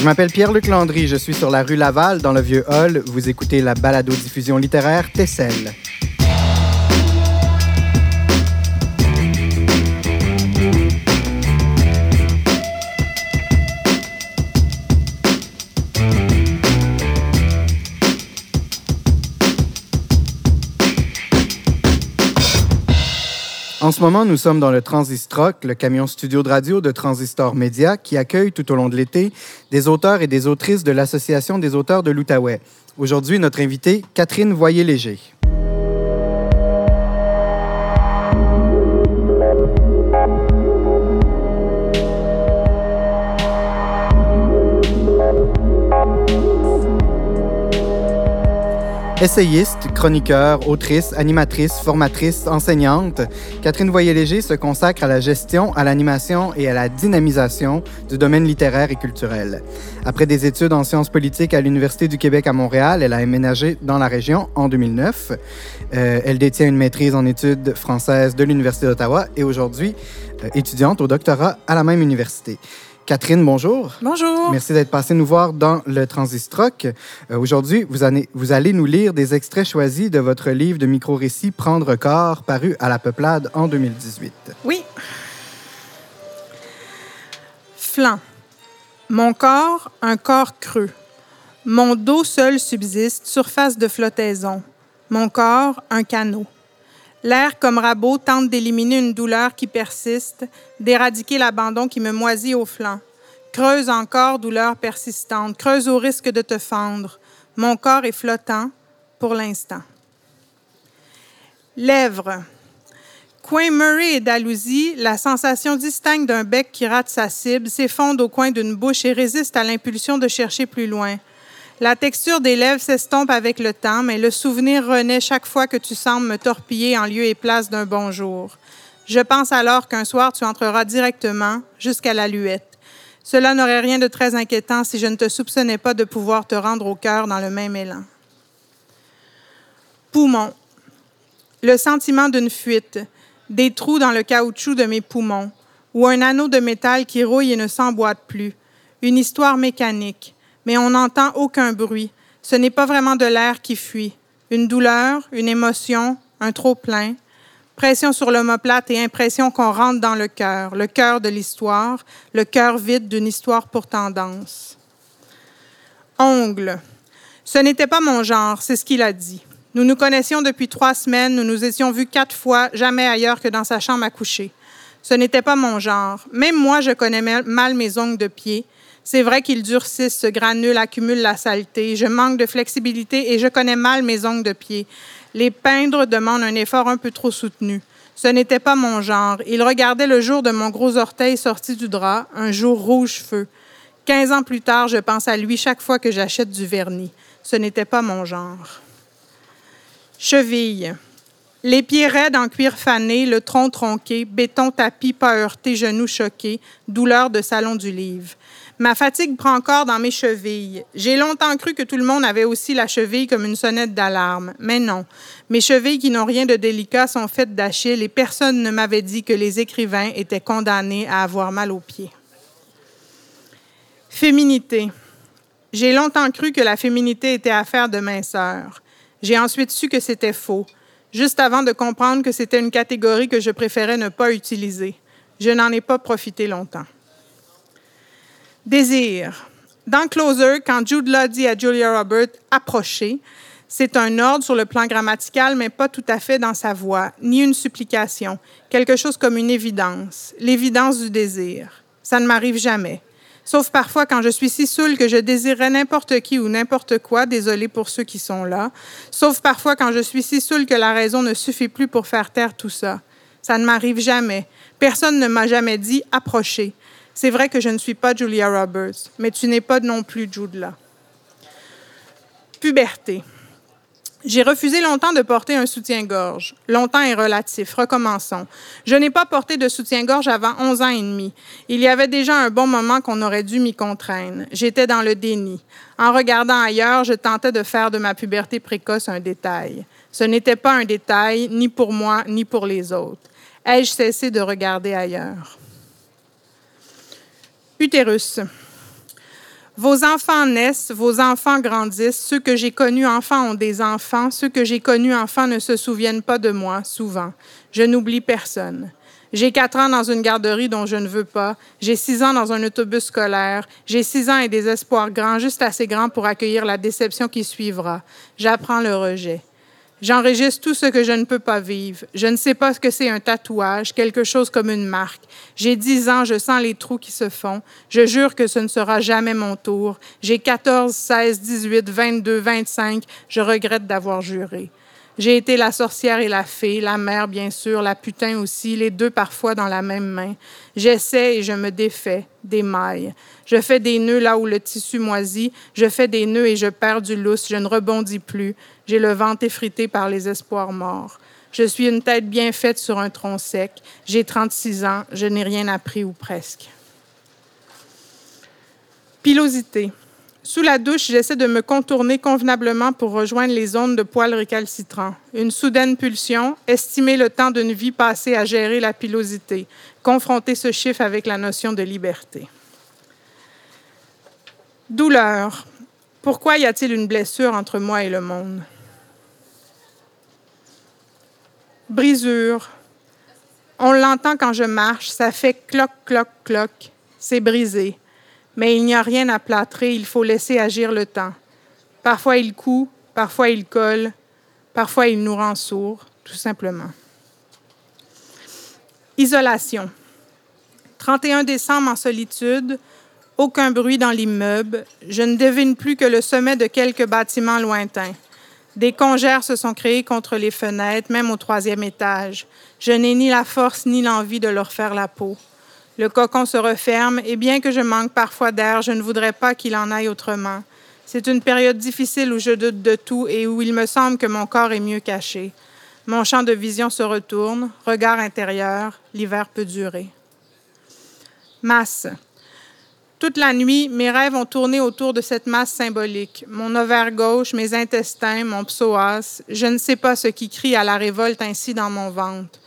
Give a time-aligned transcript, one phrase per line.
[0.00, 3.02] Je m'appelle Pierre-Luc Landry, je suis sur la rue Laval, dans le Vieux Hall.
[3.04, 5.74] Vous écoutez la balado-diffusion littéraire Tessel.
[23.90, 27.56] En ce moment, nous sommes dans le Transistroc, le camion studio de radio de Transistor
[27.56, 29.32] Média, qui accueille tout au long de l'été
[29.72, 32.60] des auteurs et des autrices de l'Association des auteurs de l'Outaouais.
[32.98, 35.18] Aujourd'hui, notre invitée, Catherine Voyer-Léger.
[49.22, 53.20] Essayiste, chroniqueur, autrice, animatrice, formatrice, enseignante,
[53.60, 58.46] Catherine Voyer-Léger se consacre à la gestion, à l'animation et à la dynamisation du domaine
[58.46, 59.62] littéraire et culturel.
[60.06, 63.76] Après des études en sciences politiques à l'Université du Québec à Montréal, elle a aménagé
[63.82, 65.32] dans la région en 2009.
[65.92, 69.94] Euh, elle détient une maîtrise en études françaises de l'Université d'Ottawa et aujourd'hui
[70.44, 72.58] euh, étudiante au doctorat à la même université.
[73.06, 73.92] Catherine, bonjour.
[74.02, 74.52] Bonjour.
[74.52, 76.86] Merci d'être passée nous voir dans le Transistroc.
[77.30, 80.86] Euh, Aujourd'hui, vous, allez- vous allez nous lire des extraits choisis de votre livre de
[80.86, 84.32] micro-récits Prendre corps, paru à la Peuplade en 2018.
[84.64, 84.82] Oui.
[87.76, 88.20] Flanc.
[89.08, 90.90] Mon corps, un corps creux.
[91.64, 94.62] Mon dos seul subsiste, surface de flottaison.
[95.10, 96.46] Mon corps, un canot.
[97.22, 100.46] L'air comme rabot tente d'éliminer une douleur qui persiste,
[100.78, 103.00] d'éradiquer l'abandon qui me moisit au flanc.
[103.52, 107.18] Creuse encore, douleur persistante, creuse au risque de te fendre.
[107.56, 108.70] Mon corps est flottant
[109.18, 109.82] pour l'instant.
[111.76, 112.42] Lèvres.
[113.42, 118.28] Coin Murray et Dalhousie, la sensation distincte d'un bec qui rate sa cible s'effondre au
[118.28, 121.16] coin d'une bouche et résiste à l'impulsion de chercher plus loin.
[121.82, 125.78] La texture des lèvres s'estompe avec le temps, mais le souvenir renaît chaque fois que
[125.78, 128.58] tu sembles me torpiller en lieu et place d'un bonjour.
[129.06, 132.78] Je pense alors qu'un soir tu entreras directement jusqu'à la luette.
[133.24, 136.54] Cela n'aurait rien de très inquiétant si je ne te soupçonnais pas de pouvoir te
[136.54, 138.04] rendre au cœur dans le même élan.
[140.12, 140.52] Poumon.
[141.62, 142.98] Le sentiment d'une fuite,
[143.48, 145.50] des trous dans le caoutchouc de mes poumons,
[145.94, 148.52] ou un anneau de métal qui rouille et ne s'emboîte plus.
[149.00, 150.34] Une histoire mécanique,
[150.66, 152.10] mais on n'entend aucun bruit.
[152.42, 154.14] Ce n'est pas vraiment de l'air qui fuit.
[154.50, 157.14] Une douleur, une émotion, un trop-plein.
[157.76, 162.04] Pression sur l'omoplate et impression qu'on rentre dans le cœur, le cœur de l'histoire,
[162.34, 164.76] le cœur vide d'une histoire pourtant dense.
[166.18, 166.78] Ongle.
[167.44, 169.42] Ce n'était pas mon genre, c'est ce qu'il a dit.
[169.74, 173.48] Nous nous connaissions depuis trois semaines, nous nous étions vus quatre fois, jamais ailleurs que
[173.48, 174.50] dans sa chambre à coucher.
[175.02, 176.20] Ce n'était pas mon genre.
[176.32, 178.66] Même moi, je connais mal mes ongles de pied.
[179.04, 181.96] C'est vrai qu'ils durcissent, se granulent, accumulent la saleté.
[181.96, 184.86] Je manque de flexibilité et je connais mal mes ongles de pied.
[185.34, 187.80] Les peindre demandent un effort un peu trop soutenu.
[188.14, 189.38] Ce n'était pas mon genre.
[189.46, 193.46] Il regardait le jour de mon gros orteil sorti du drap, un jour rouge feu.
[194.04, 197.12] Quinze ans plus tard, je pense à lui chaque fois que j'achète du vernis.
[197.42, 198.80] Ce n'était pas mon genre.
[200.18, 200.96] Cheville.
[201.62, 206.60] Les pieds raides en cuir fané, le tronc tronqué, béton tapis pas heurté, genoux choqués,
[206.88, 208.30] douleur de salon du livre.
[208.80, 210.86] Ma fatigue prend encore dans mes chevilles.
[210.94, 214.54] J'ai longtemps cru que tout le monde avait aussi la cheville comme une sonnette d'alarme,
[214.58, 215.04] mais non.
[215.50, 219.22] Mes chevilles qui n'ont rien de délicat sont faites d'Achille et personne ne m'avait dit
[219.22, 222.10] que les écrivains étaient condamnés à avoir mal aux pieds.
[224.08, 224.90] Féminité.
[225.74, 228.82] J'ai longtemps cru que la féminité était affaire de minceur.
[229.22, 230.64] J'ai ensuite su que c'était faux,
[231.12, 234.94] juste avant de comprendre que c'était une catégorie que je préférais ne pas utiliser.
[235.38, 236.86] Je n'en ai pas profité longtemps.
[238.66, 239.48] Désir.
[239.86, 243.18] Dans Closer, quand Jude Law dit à Julia Roberts approchez,
[243.66, 247.12] c'est un ordre sur le plan grammatical, mais pas tout à fait dans sa voix,
[247.22, 248.38] ni une supplication,
[248.68, 251.82] quelque chose comme une évidence, l'évidence du désir.
[252.02, 253.00] Ça ne m'arrive jamais.
[253.44, 257.24] Sauf parfois quand je suis si saoule que je désirerais n'importe qui ou n'importe quoi,
[257.24, 258.70] désolé pour ceux qui sont là.
[259.10, 262.30] Sauf parfois quand je suis si saoule que la raison ne suffit plus pour faire
[262.30, 263.00] taire tout ça.
[263.40, 264.46] Ça ne m'arrive jamais.
[264.78, 266.74] Personne ne m'a jamais dit approchez.
[267.20, 270.26] C'est vrai que je ne suis pas Julia Roberts, mais tu n'es pas non plus
[270.32, 270.72] Jude Law.
[272.58, 273.22] Puberté.
[274.24, 276.54] J'ai refusé longtemps de porter un soutien-gorge.
[276.66, 277.74] Longtemps est relatif.
[277.74, 278.46] Recommençons.
[278.86, 281.34] Je n'ai pas porté de soutien-gorge avant 11 ans et demi.
[281.68, 284.44] Il y avait déjà un bon moment qu'on aurait dû m'y contraindre.
[284.50, 285.62] J'étais dans le déni.
[285.98, 289.84] En regardant ailleurs, je tentais de faire de ma puberté précoce un détail.
[290.10, 293.28] Ce n'était pas un détail, ni pour moi, ni pour les autres.
[293.66, 295.59] Ai-je cessé de regarder ailleurs?
[297.80, 298.40] Utérus.
[299.74, 304.50] Vos enfants naissent, vos enfants grandissent, ceux que j'ai connus enfants ont des enfants, ceux
[304.50, 307.32] que j'ai connus enfants ne se souviennent pas de moi, souvent.
[307.72, 308.90] Je n'oublie personne.
[309.32, 311.56] J'ai quatre ans dans une garderie dont je ne veux pas.
[311.80, 313.66] J'ai six ans dans un autobus scolaire.
[313.86, 317.44] J'ai six ans et des espoirs grands, juste assez grands pour accueillir la déception qui
[317.44, 318.02] suivra.
[318.36, 319.40] J'apprends le rejet.
[320.02, 322.06] J'enregistre tout ce que je ne peux pas vivre.
[322.14, 325.22] Je ne sais pas ce que c'est un tatouage, quelque chose comme une marque.
[325.56, 327.60] J'ai dix ans, je sens les trous qui se font.
[327.90, 330.00] Je jure que ce ne sera jamais mon tour.
[330.22, 333.04] J'ai 14, 16, 18, 22, 25.
[333.28, 334.70] Je regrette d'avoir juré.
[335.20, 338.90] J'ai été la sorcière et la fée, la mère bien sûr, la putain aussi, les
[338.90, 340.34] deux parfois dans la même main.
[340.74, 343.12] J'essaie et je me défais, des mailles.
[343.44, 346.68] Je fais des nœuds là où le tissu moisit, je fais des nœuds et je
[346.68, 348.54] perds du lousse, je ne rebondis plus.
[348.86, 351.20] J'ai le ventre effrité par les espoirs morts.
[351.52, 353.72] Je suis une tête bien faite sur un tronc sec.
[354.06, 356.70] J'ai 36 ans, je n'ai rien appris ou presque.
[359.22, 359.92] Pilosité.
[360.52, 365.14] Sous la douche, j'essaie de me contourner convenablement pour rejoindre les zones de poils récalcitrants.
[365.32, 369.68] Une soudaine pulsion, estimer le temps d'une vie passée à gérer la pilosité,
[370.02, 372.48] confronter ce chiffre avec la notion de liberté.
[374.88, 375.68] Douleur.
[376.20, 378.60] Pourquoi y a-t-il une blessure entre moi et le monde?
[381.88, 382.68] Brisure.
[383.78, 386.90] On l'entend quand je marche, ça fait cloc, cloc, cloc.
[387.20, 387.99] C'est brisé.
[388.56, 391.32] Mais il n'y a rien à plâtrer, il faut laisser agir le temps.
[392.02, 394.12] Parfois il coud, parfois il colle,
[394.74, 396.90] parfois il nous rend sourds, tout simplement.
[399.16, 399.90] Isolation.
[400.98, 402.78] 31 décembre en solitude,
[403.36, 408.14] aucun bruit dans l'immeuble, je ne devine plus que le sommet de quelques bâtiments lointains.
[408.76, 412.46] Des congères se sont créés contre les fenêtres, même au troisième étage.
[412.78, 415.36] Je n'ai ni la force ni l'envie de leur faire la peau.
[416.00, 419.54] Le cocon se referme et bien que je manque parfois d'air, je ne voudrais pas
[419.54, 420.64] qu'il en aille autrement.
[421.04, 424.26] C'est une période difficile où je doute de tout et où il me semble que
[424.26, 425.52] mon corps est mieux caché.
[426.06, 430.06] Mon champ de vision se retourne, regard intérieur, l'hiver peut durer.
[431.60, 432.06] Masse.
[433.18, 436.46] Toute la nuit, mes rêves ont tourné autour de cette masse symbolique.
[436.48, 439.42] Mon ovaire gauche, mes intestins, mon psoas.
[439.50, 442.58] Je ne sais pas ce qui crie à la révolte ainsi dans mon ventre.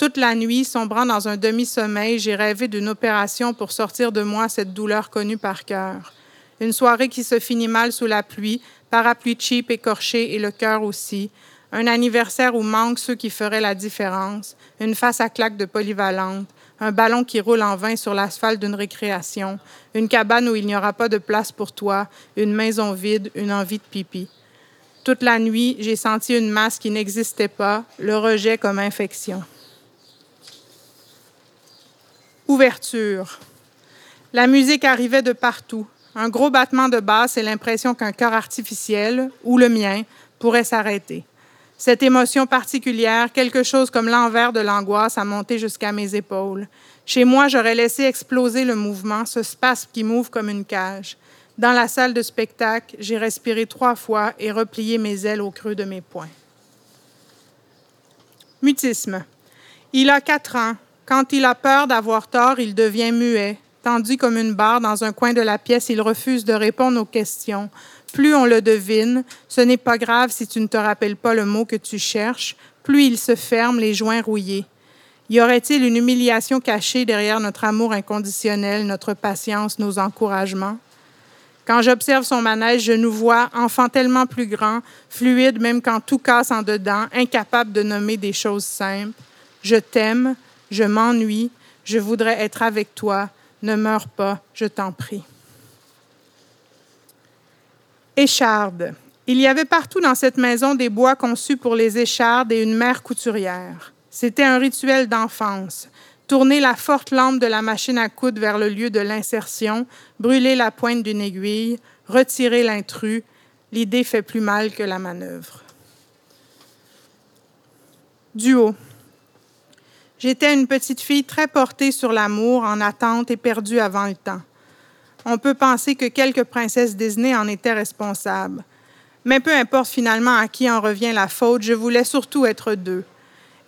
[0.00, 4.48] Toute la nuit, sombrant dans un demi-sommeil, j'ai rêvé d'une opération pour sortir de moi
[4.48, 6.14] cette douleur connue par cœur.
[6.58, 10.84] Une soirée qui se finit mal sous la pluie, parapluie cheap écorché et le cœur
[10.84, 11.30] aussi.
[11.70, 14.56] Un anniversaire où manquent ceux qui feraient la différence.
[14.80, 16.48] Une face à claque de polyvalente
[16.80, 19.58] un ballon qui roule en vain sur l'asphalte d'une récréation,
[19.92, 22.08] une cabane où il n'y aura pas de place pour toi,
[22.38, 24.28] une maison vide, une envie de pipi.
[25.04, 29.42] Toute la nuit, j'ai senti une masse qui n'existait pas, le rejet comme infection.
[32.50, 33.38] Ouverture.
[34.32, 35.86] La musique arrivait de partout.
[36.16, 40.02] Un gros battement de basse et l'impression qu'un cœur artificiel, ou le mien,
[40.40, 41.24] pourrait s'arrêter.
[41.78, 46.66] Cette émotion particulière, quelque chose comme l'envers de l'angoisse, a monté jusqu'à mes épaules.
[47.06, 51.18] Chez moi, j'aurais laissé exploser le mouvement, ce spasme qui m'ouvre comme une cage.
[51.56, 55.76] Dans la salle de spectacle, j'ai respiré trois fois et replié mes ailes au creux
[55.76, 56.26] de mes poings.
[58.60, 59.24] Mutisme.
[59.92, 60.74] Il a quatre ans.
[61.06, 63.58] Quand il a peur d'avoir tort, il devient muet.
[63.82, 67.06] Tendu comme une barre dans un coin de la pièce, il refuse de répondre aux
[67.06, 67.70] questions
[68.10, 71.44] plus on le devine, ce n'est pas grave si tu ne te rappelles pas le
[71.44, 74.66] mot que tu cherches, plus il se ferme, les joints rouillés.
[75.28, 80.78] Y aurait-il une humiliation cachée derrière notre amour inconditionnel, notre patience, nos encouragements?
[81.64, 86.18] Quand j'observe son manège, je nous vois, enfant tellement plus grand, fluide même quand tout
[86.18, 89.12] casse en dedans, incapable de nommer des choses simples.
[89.62, 90.34] Je t'aime,
[90.70, 91.50] je m'ennuie,
[91.84, 93.30] je voudrais être avec toi,
[93.62, 95.22] ne meurs pas, je t'en prie.
[98.16, 98.94] Écharde.
[99.26, 102.74] Il y avait partout dans cette maison des bois conçus pour les échardes et une
[102.74, 103.92] mère couturière.
[104.10, 105.88] C'était un rituel d'enfance.
[106.26, 109.86] Tourner la forte lampe de la machine à coudre vers le lieu de l'insertion,
[110.18, 113.22] brûler la pointe d'une aiguille, retirer l'intrus,
[113.72, 115.62] l'idée fait plus mal que la manœuvre.
[118.34, 118.74] Duo.
[120.20, 124.42] J'étais une petite fille très portée sur l'amour, en attente et perdue avant le temps.
[125.24, 128.62] On peut penser que quelques princesses Disney en étaient responsables.
[129.24, 133.02] Mais peu importe finalement à qui en revient la faute, je voulais surtout être deux.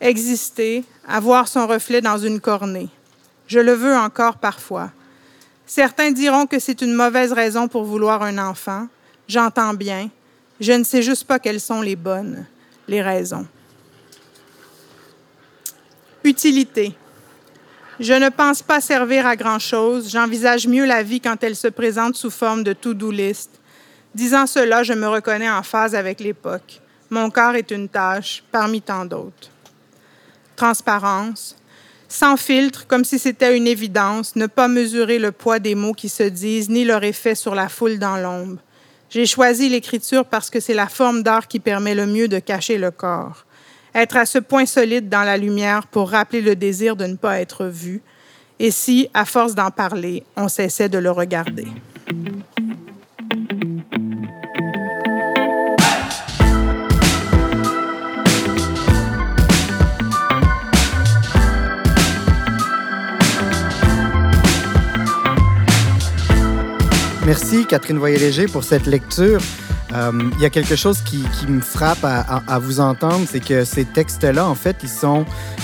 [0.03, 2.91] Exister, avoir son reflet dans une cornée.
[3.47, 4.91] Je le veux encore parfois.
[5.65, 8.89] Certains diront que c'est une mauvaise raison pour vouloir un enfant.
[9.27, 10.11] J'entends bien.
[10.61, 12.45] Je ne sais juste pas quelles sont les bonnes,
[12.89, 13.47] les raisons.
[16.25, 16.95] Utilité.
[17.99, 20.09] Je ne pense pas servir à grand-chose.
[20.11, 23.51] J'envisage mieux la vie quand elle se présente sous forme de to-do list.
[24.15, 26.81] Disant cela, je me reconnais en phase avec l'époque.
[27.11, 29.51] Mon corps est une tâche parmi tant d'autres.
[30.55, 31.57] Transparence.
[32.09, 36.09] Sans filtre, comme si c'était une évidence, ne pas mesurer le poids des mots qui
[36.09, 38.59] se disent ni leur effet sur la foule dans l'ombre.
[39.11, 42.79] J'ai choisi l'écriture parce que c'est la forme d'art qui permet le mieux de cacher
[42.79, 43.45] le corps.
[43.95, 47.41] Être à ce point solide dans la lumière pour rappeler le désir de ne pas
[47.41, 48.01] être vu.
[48.59, 51.67] Et si, à force d'en parler, on cessait de le regarder?
[67.27, 69.41] Merci Catherine Voyer-Léger pour cette lecture.
[69.95, 73.85] Euh, il y a quelque chose qui, me frappe à, vous entendre, c'est que ces
[73.85, 75.07] textes-là, en fait, ils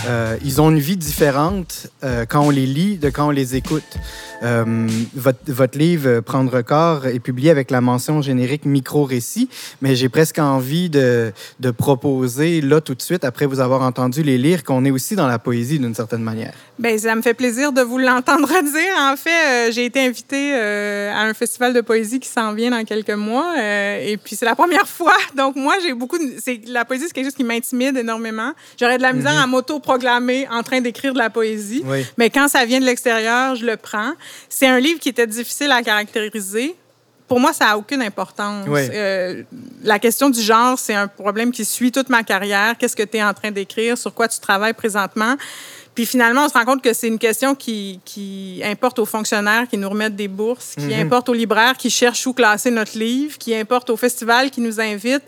[0.09, 3.97] euh, ont une vie différente euh, quand on les lit de quand on les écoute.
[4.43, 9.49] Euh, votre, livre Prendre corps est publié avec la mention générique micro-récit,
[9.81, 14.23] mais j'ai presque envie de, de, proposer là tout de suite, après vous avoir entendu
[14.23, 16.53] les lire, qu'on est aussi dans la poésie d'une certaine manière.
[16.79, 18.95] Bien, ça me fait plaisir de vous l'entendre dire.
[18.99, 23.11] En fait, j'ai été invitée à un festival de poésie qui s'en vient dans quelques
[23.11, 25.17] mois et puis c'est la première fois.
[25.37, 26.19] Donc moi, j'ai beaucoup.
[26.19, 26.73] De...
[26.73, 28.53] La poésie, c'est quelque chose qui m'intimide énormément.
[28.79, 29.45] J'aurais de la misère -hmm.
[29.45, 31.83] à m'auto-proclamer en train d'écrire de la poésie.
[31.85, 32.07] Oui.
[32.17, 34.13] Mais quand ça vient de l'extérieur, je le prends.
[34.49, 36.75] C'est un livre qui était difficile à caractériser.
[37.29, 38.67] Pour moi, ça n'a aucune importance.
[38.69, 38.81] Oui.
[38.91, 39.43] Euh,
[39.83, 42.77] la question du genre, c'est un problème qui suit toute ma carrière.
[42.79, 43.99] Qu'est-ce que tu es en train d'écrire?
[43.99, 45.37] Sur quoi tu travailles présentement?
[45.99, 49.67] Puis finalement, on se rend compte que c'est une question qui, qui, importe aux fonctionnaires
[49.69, 51.03] qui nous remettent des bourses, qui mm -hmm.
[51.07, 54.79] importe aux libraires qui cherchent où classer notre livre, qui importe aux festivals qui nous
[54.79, 55.25] invitent.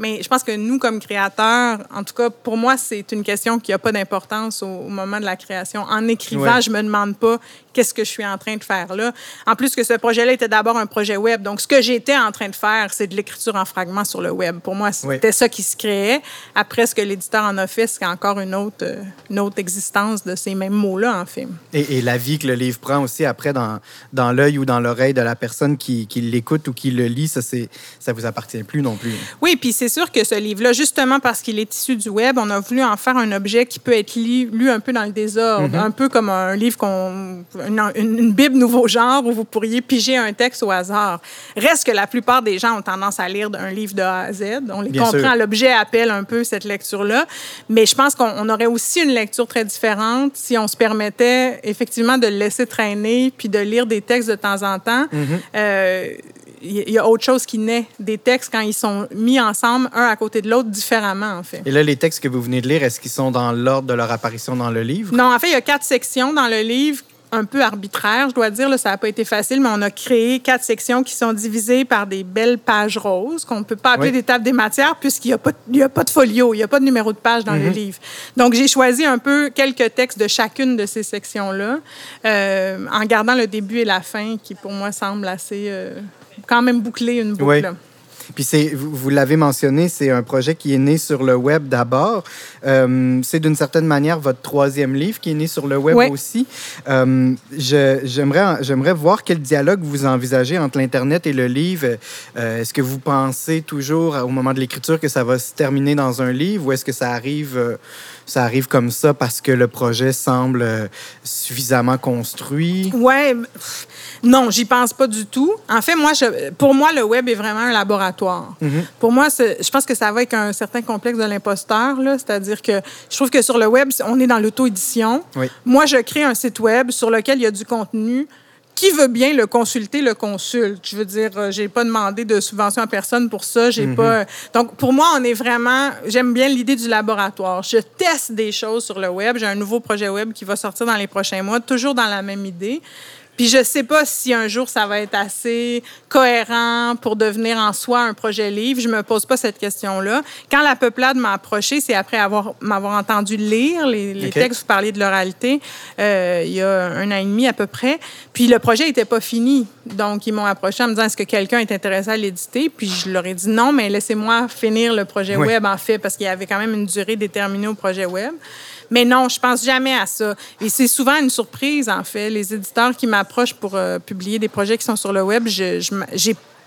[0.00, 3.58] Mais je pense que nous, comme créateurs, en tout cas, pour moi, c'est une question
[3.60, 5.82] qui n'a pas d'importance au, au, moment de la création.
[5.82, 6.62] En écrivant, ouais.
[6.62, 7.38] je me demande pas
[7.74, 9.12] qu'est-ce que je suis en train de faire là.
[9.46, 11.42] En plus que ce projet-là était d'abord un projet web.
[11.42, 14.30] Donc, ce que j'étais en train de faire, c'est de l'écriture en fragments sur le
[14.30, 14.60] web.
[14.60, 16.22] Pour moi, c'était ça qui se créait.
[16.54, 18.86] Après, ce que l'éditeur en a fait, c'est encore une autre,
[19.28, 21.46] une autre existence de ces mêmes mots-là, en fait.
[21.74, 23.80] Et, et, la vie que le livre prend aussi après dans,
[24.14, 27.28] dans l'œil ou dans l'oreille de la personne qui, qui l'écoute ou qui le lit,
[27.28, 29.12] ça, ça vous appartient plus non plus.
[29.42, 32.48] Oui, puis c'est sûr que ce livre-là, justement parce qu'il est issu du web, on
[32.50, 35.12] a voulu en faire un objet qui peut être lu, lu un peu dans le
[35.12, 35.88] désordre, mm -hmm.
[35.88, 40.16] un peu comme un livre qu'on une, une, Bible nouveau genre où vous pourriez piger
[40.28, 41.16] un texte au hasard.
[41.66, 44.32] Reste que la plupart des gens ont tendance à lire un livre de A à
[44.32, 44.42] Z.
[44.72, 47.20] On les Bien comprend, l'objet appelle un peu cette lecture-là.
[47.74, 52.18] Mais je pense qu'on aurait aussi une lecture très différente si on se permettait effectivement
[52.24, 55.06] de le laisser traîner puis de lire des textes de temps en temps.
[55.12, 55.38] Mm -hmm.
[55.56, 56.06] euh,
[56.62, 60.06] il y a autre chose qui naît des textes quand ils sont mis ensemble, un
[60.06, 61.62] à côté de l'autre, différemment, en fait.
[61.64, 63.94] Et là, les textes que vous venez de lire, est-ce qu'ils sont dans l'ordre de
[63.94, 65.14] leur apparition dans le livre?
[65.14, 67.02] Non, en fait, il y a quatre sections dans le livre
[67.32, 68.68] un peu arbitraire, je dois dire.
[68.68, 71.84] Là, ça n'a pas été facile, mais on a créé quatre sections qui sont divisées
[71.84, 74.16] par des belles pages roses, qu'on ne peut pas appeler oui.
[74.16, 75.28] des tables des matières, puisqu'il
[75.68, 77.52] n'y a, a, pas de folio, il n'y a pas de numéro de page dans
[77.52, 77.64] mm -hmm.
[77.64, 77.98] le livre.
[78.36, 81.78] Donc, j'ai choisi un peu quelques textes de chacune de ces sections-là,
[82.24, 85.66] euh, en gardant le début et la fin, qui pour moi semble assez...
[85.68, 86.00] Euh,
[86.50, 87.44] quand même boucler une boucle.
[87.44, 87.62] Oui.
[88.34, 91.68] Puis c'est, vous, vous l'avez mentionné, c'est un projet qui est né sur le web
[91.68, 92.24] d'abord.
[92.64, 96.06] Euh, c'est d'une certaine manière votre troisième livre qui est né sur le web oui.
[96.10, 96.46] aussi.
[96.88, 101.98] Euh, j'aimerais, j'aimerais voir quel dialogue vous envisagez entre l'Internet et le livre.
[102.36, 105.94] Euh, est-ce que vous pensez toujours au moment de l'écriture que ça va se terminer
[105.94, 107.78] dans un livre ou est-ce que ça arrive,
[108.30, 110.88] ça arrive comme ça parce que le projet semble
[111.24, 112.92] suffisamment construit?
[112.94, 113.34] Ouais.
[114.22, 115.52] Non, j'y pense pas du tout.
[115.68, 118.54] En fait, moi, je, pour moi, le web est vraiment un laboratoire.
[118.60, 118.84] Mm -hmm.
[119.00, 119.26] Pour moi,
[119.66, 122.76] je pense que ça va avec un certain complexe de l'imposteur, c'est-à-dire que
[123.10, 125.12] je trouve que sur le web, on est dans l'auto-édition.
[125.40, 125.46] Oui.
[125.74, 128.18] Moi, je crée un site web sur lequel il y a du contenu.
[128.74, 130.80] Qui veut bien le consulter, le consulte?
[130.88, 133.70] Je veux dire, j'ai pas demandé de subvention à personne pour ça.
[133.70, 133.96] J'ai mm -hmm.
[133.96, 134.24] pas.
[134.54, 135.90] Donc, pour moi, on est vraiment.
[136.06, 137.62] J'aime bien l'idée du laboratoire.
[137.62, 139.36] Je teste des choses sur le web.
[139.36, 142.22] J'ai un nouveau projet web qui va sortir dans les prochains mois, toujours dans la
[142.22, 142.80] même idée.
[143.40, 147.72] Puis je sais pas si un jour ça va être assez cohérent pour devenir en
[147.72, 148.82] soi un projet livre.
[148.82, 150.20] Je me pose pas cette question-là.
[150.50, 154.40] Quand la peuplade m'a approché, c'est après avoir m'avoir entendu lire les, les okay.
[154.40, 155.58] textes, vous parliez de l'oralité,
[155.98, 157.98] euh, il y a un an et demi à peu près.
[158.34, 159.66] Puis le projet était pas fini.
[159.86, 162.68] Donc ils m'ont approché en me disant est-ce que quelqu'un est intéressé à l'éditer?
[162.68, 165.46] Puis je leur ai dit non, mais laissez-moi finir le projet oui.
[165.46, 168.34] web en fait parce qu'il y avait quand même une durée déterminée au projet web.
[168.90, 170.34] Mais non, je pense jamais à ça.
[170.60, 172.30] Et c'est souvent une surprise, en fait.
[172.30, 175.80] Les éditeurs qui m'approchent pour euh, publier des projets qui sont sur le web, j'ai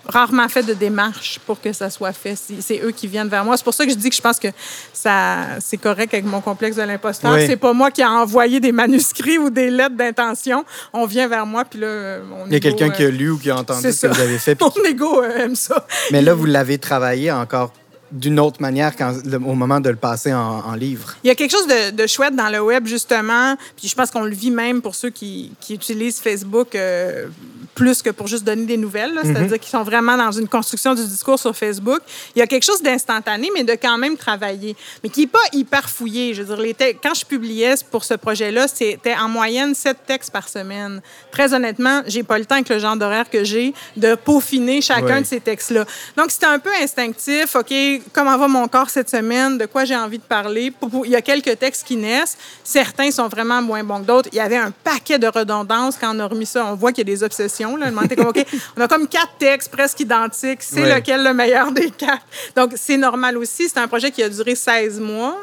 [0.06, 2.36] rarement fait de démarche pour que ça soit fait.
[2.36, 3.58] C'est eux qui viennent vers moi.
[3.58, 4.50] C'est pour ça que je dis que je pense que
[4.92, 7.38] ça c'est correct avec mon complexe de l'imposteur.
[7.40, 10.66] C'est pas moi qui ai envoyé des manuscrits ou des lettres d'intention.
[10.92, 13.38] On vient vers moi, puis là, mon Il y a quelqu'un qui a lu ou
[13.38, 14.60] qui a entendu ce que vous avez fait.
[14.62, 15.86] mon ego aime ça.
[16.12, 17.72] Mais là, vous l'avez travaillé encore
[18.14, 19.16] d'une autre manière quand,
[19.46, 21.16] au moment de le passer en, livre.
[21.24, 24.22] Il y a quelque chose de, chouette dans le web, justement, puis je pense qu'on
[24.22, 27.28] le vit même pour ceux qui, utilisent Facebook euh,
[27.74, 29.22] plus que pour juste donner des nouvelles, mhm.
[29.24, 32.02] c'est-à-dire qu'ils sont vraiment dans une construction du discours sur Facebook.
[32.36, 35.40] Il y a quelque chose d'instantané, mais de quand même travailler, mais qui n'est pas
[35.52, 36.34] hyper fouillé.
[36.34, 40.32] Je veux dire, les quand je publiais pour ce projet-là, c'était en moyenne sept textes
[40.32, 41.02] par semaine.
[41.32, 45.22] Très honnêtement, j'ai pas le temps avec le genre d'horaire que j'ai de peaufiner chacun
[45.22, 45.86] de ces textes-là.
[46.18, 47.56] Donc, c'était un peu instinctif.
[47.56, 47.74] OK,
[48.12, 49.58] comment va mon corps cette semaine?
[49.58, 50.74] De quoi j'ai envie de parler?
[51.06, 52.38] Il y a quelques textes qui naissent.
[52.64, 54.30] Certains sont vraiment moins bons que d'autres.
[54.32, 56.66] Il y avait un paquet de redondances quand on a remis ça.
[56.66, 57.78] On voit qu'il y a des obsessions
[58.78, 60.64] on a comme quatre textes presque identiques.
[60.64, 62.26] C'est lequel le meilleur des quatre?
[62.56, 63.70] Donc, c'est normal aussi.
[63.70, 65.38] C'est un projet qui a duré 16 mois.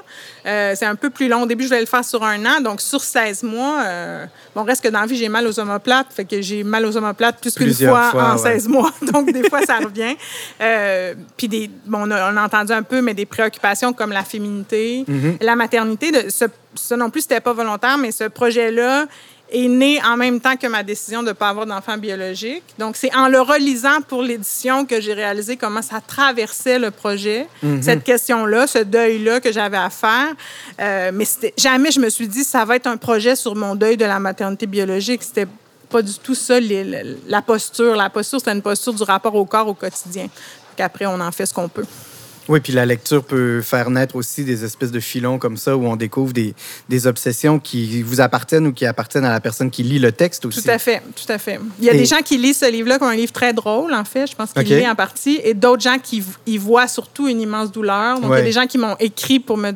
[0.47, 1.43] Euh, c'est un peu plus long.
[1.43, 2.61] Au début, je voulais le faire sur un an.
[2.61, 6.09] Donc, sur 16 mois, euh, bon, reste que dans la vie, j'ai mal aux omoplates.
[6.15, 8.93] Fait que j'ai mal aux omoplates plus qu'une fois, en 16 mois.
[9.13, 10.17] Donc, des fois, ça revient.
[10.61, 15.05] Euh, puis, des, bon, on, a, entendu un peu, mais des préoccupations comme la féminité,
[15.09, 15.45] mm-hmm.
[15.45, 16.11] la maternité.
[16.11, 19.07] De, ce, ça non plus, c'était pas volontaire, mais ce projet-là,
[19.51, 22.63] est né en même temps que ma décision de ne pas avoir d'enfant biologique.
[22.79, 27.47] Donc, c'est en le relisant pour l'édition que j'ai réalisé comment ça traversait le projet,
[27.63, 27.83] mhm.
[27.83, 30.29] cette question-là, ce deuil-là que j'avais à faire.
[30.81, 31.25] Euh, mais
[31.57, 34.19] jamais je me suis dit, ça va être un projet sur mon deuil de la
[34.19, 35.23] maternité biologique.
[35.23, 35.49] C'était
[35.89, 37.97] pas du tout ça, la posture.
[37.97, 40.29] La posture, c'était une posture du rapport au corps au quotidien.
[40.77, 41.87] Qu'après, on en fait ce qu'on peut.
[42.51, 45.87] Oui, puis la lecture peut faire naître aussi des espèces de filons comme ça où
[45.87, 46.53] on découvre des,
[46.89, 50.45] des obsessions qui vous appartiennent ou qui appartiennent à la personne qui lit le texte
[50.45, 50.61] aussi.
[50.61, 51.61] Tout à fait, tout à fait.
[51.79, 54.05] Il y a des gens qui lisent ce livre-là comme un livre très drôle, en
[54.05, 57.41] fait, je pense qu'il lit en partie, et d'autres gens qui y voient surtout une
[57.41, 58.19] immense douleur.
[58.19, 59.71] Donc, il y a des gens qui m'ont écrit pour me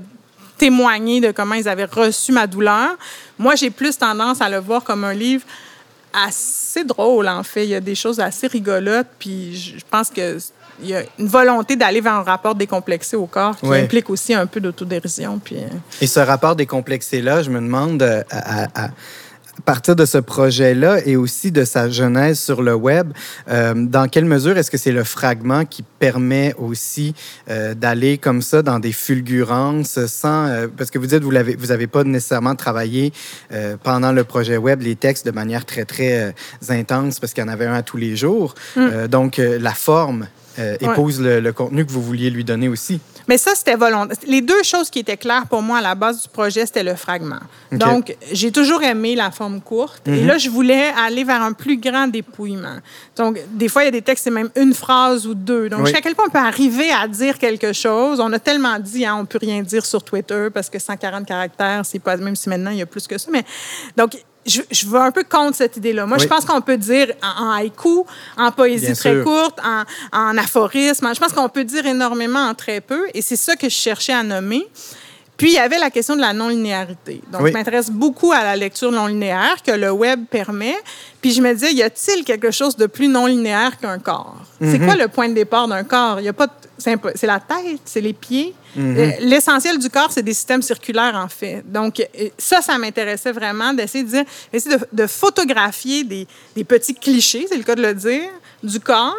[0.58, 2.98] témoigner de comment ils avaient reçu ma douleur.
[3.38, 5.44] Moi, j'ai plus tendance à le voir comme un livre
[6.12, 7.66] assez drôle, en fait.
[7.66, 10.38] Il y a des choses assez rigolotes, puis je pense que
[10.82, 14.34] il y a une volonté d'aller vers un rapport décomplexé au corps qui implique aussi
[14.34, 15.38] un peu d'autodérision.
[15.42, 15.56] Puis...
[15.56, 15.68] Euh.
[16.00, 18.88] Et ce rapport décomplexé-là, je me demande, euh, à,
[19.64, 23.12] partir de ce projet-là et aussi de sa genèse sur le web,
[23.48, 27.14] euh, dans quelle mesure est-ce que c'est le fragment qui permet aussi
[27.76, 30.66] d'aller comme ça dans des fulgurances sans...
[30.76, 33.12] parce que vous dites, vous n'avez vous avez pas nécessairement travaillé
[33.84, 36.34] pendant le projet web les textes de manière très, très
[36.68, 38.56] intense parce qu'il y en avait un à tous les jours.
[38.76, 39.06] Mm.
[39.06, 40.26] donc, la forme
[40.58, 43.00] euh, épouse le, contenu que vous vouliez lui donner aussi.
[43.28, 44.16] Mais ça, c'était volontaire.
[44.26, 46.94] Les deux choses qui étaient claires pour moi à la base du projet, c'était le
[46.94, 47.40] fragment.
[47.72, 50.06] Donc, j'ai toujours aimé la forme courte.
[50.06, 50.26] Et mhm.
[50.26, 52.76] là, je voulais aller vers un plus grand dépouillement.
[53.16, 55.68] Donc, des fois, il y a des textes, c'est même une phrase ou deux.
[55.68, 58.20] Donc, jusqu'à quel point on peut arriver à dire quelque chose?
[58.20, 61.26] On a tellement dit, hein, on ne peut rien dire sur Twitter parce que 140
[61.26, 63.28] caractères, c'est pas, même si maintenant il y a plus que ça.
[63.32, 63.44] Mais
[63.96, 66.06] donc, je, je veux un peu contre cette idée-là.
[66.06, 68.04] Moi, je pense qu'on peut dire en, haïku,
[68.36, 69.84] en poésie très courte, en,
[70.18, 71.08] en aphorisme.
[71.14, 73.06] Je pense qu'on peut dire énormément en très peu.
[73.14, 74.66] Et c'est ça que je cherchais à nommer.
[75.36, 77.20] Puis, il y avait la question de la non-linéarité.
[77.32, 80.76] Donc, je m'intéresse beaucoup à la lecture non-linéaire que le web permet.
[81.20, 84.36] Puis, je me disais, y a-t-il quelque chose de plus non-linéaire qu'un corps?
[84.60, 84.86] C'est mhm.
[84.86, 86.20] quoi le point de départ d'un corps?
[86.20, 86.46] Il y a pas
[86.78, 88.54] c'est la tête, c'est les pieds.
[88.76, 88.96] Mhm.
[88.96, 91.62] Euh, l'essentiel du corps, c'est des systèmes circulaires, en fait.
[91.66, 96.94] Donc, euh, ça, ça m'intéressait vraiment d'essayer de, dire, essayer de, photographier des, des petits
[96.94, 98.30] clichés, c'est le cas de le dire,
[98.62, 99.14] du corps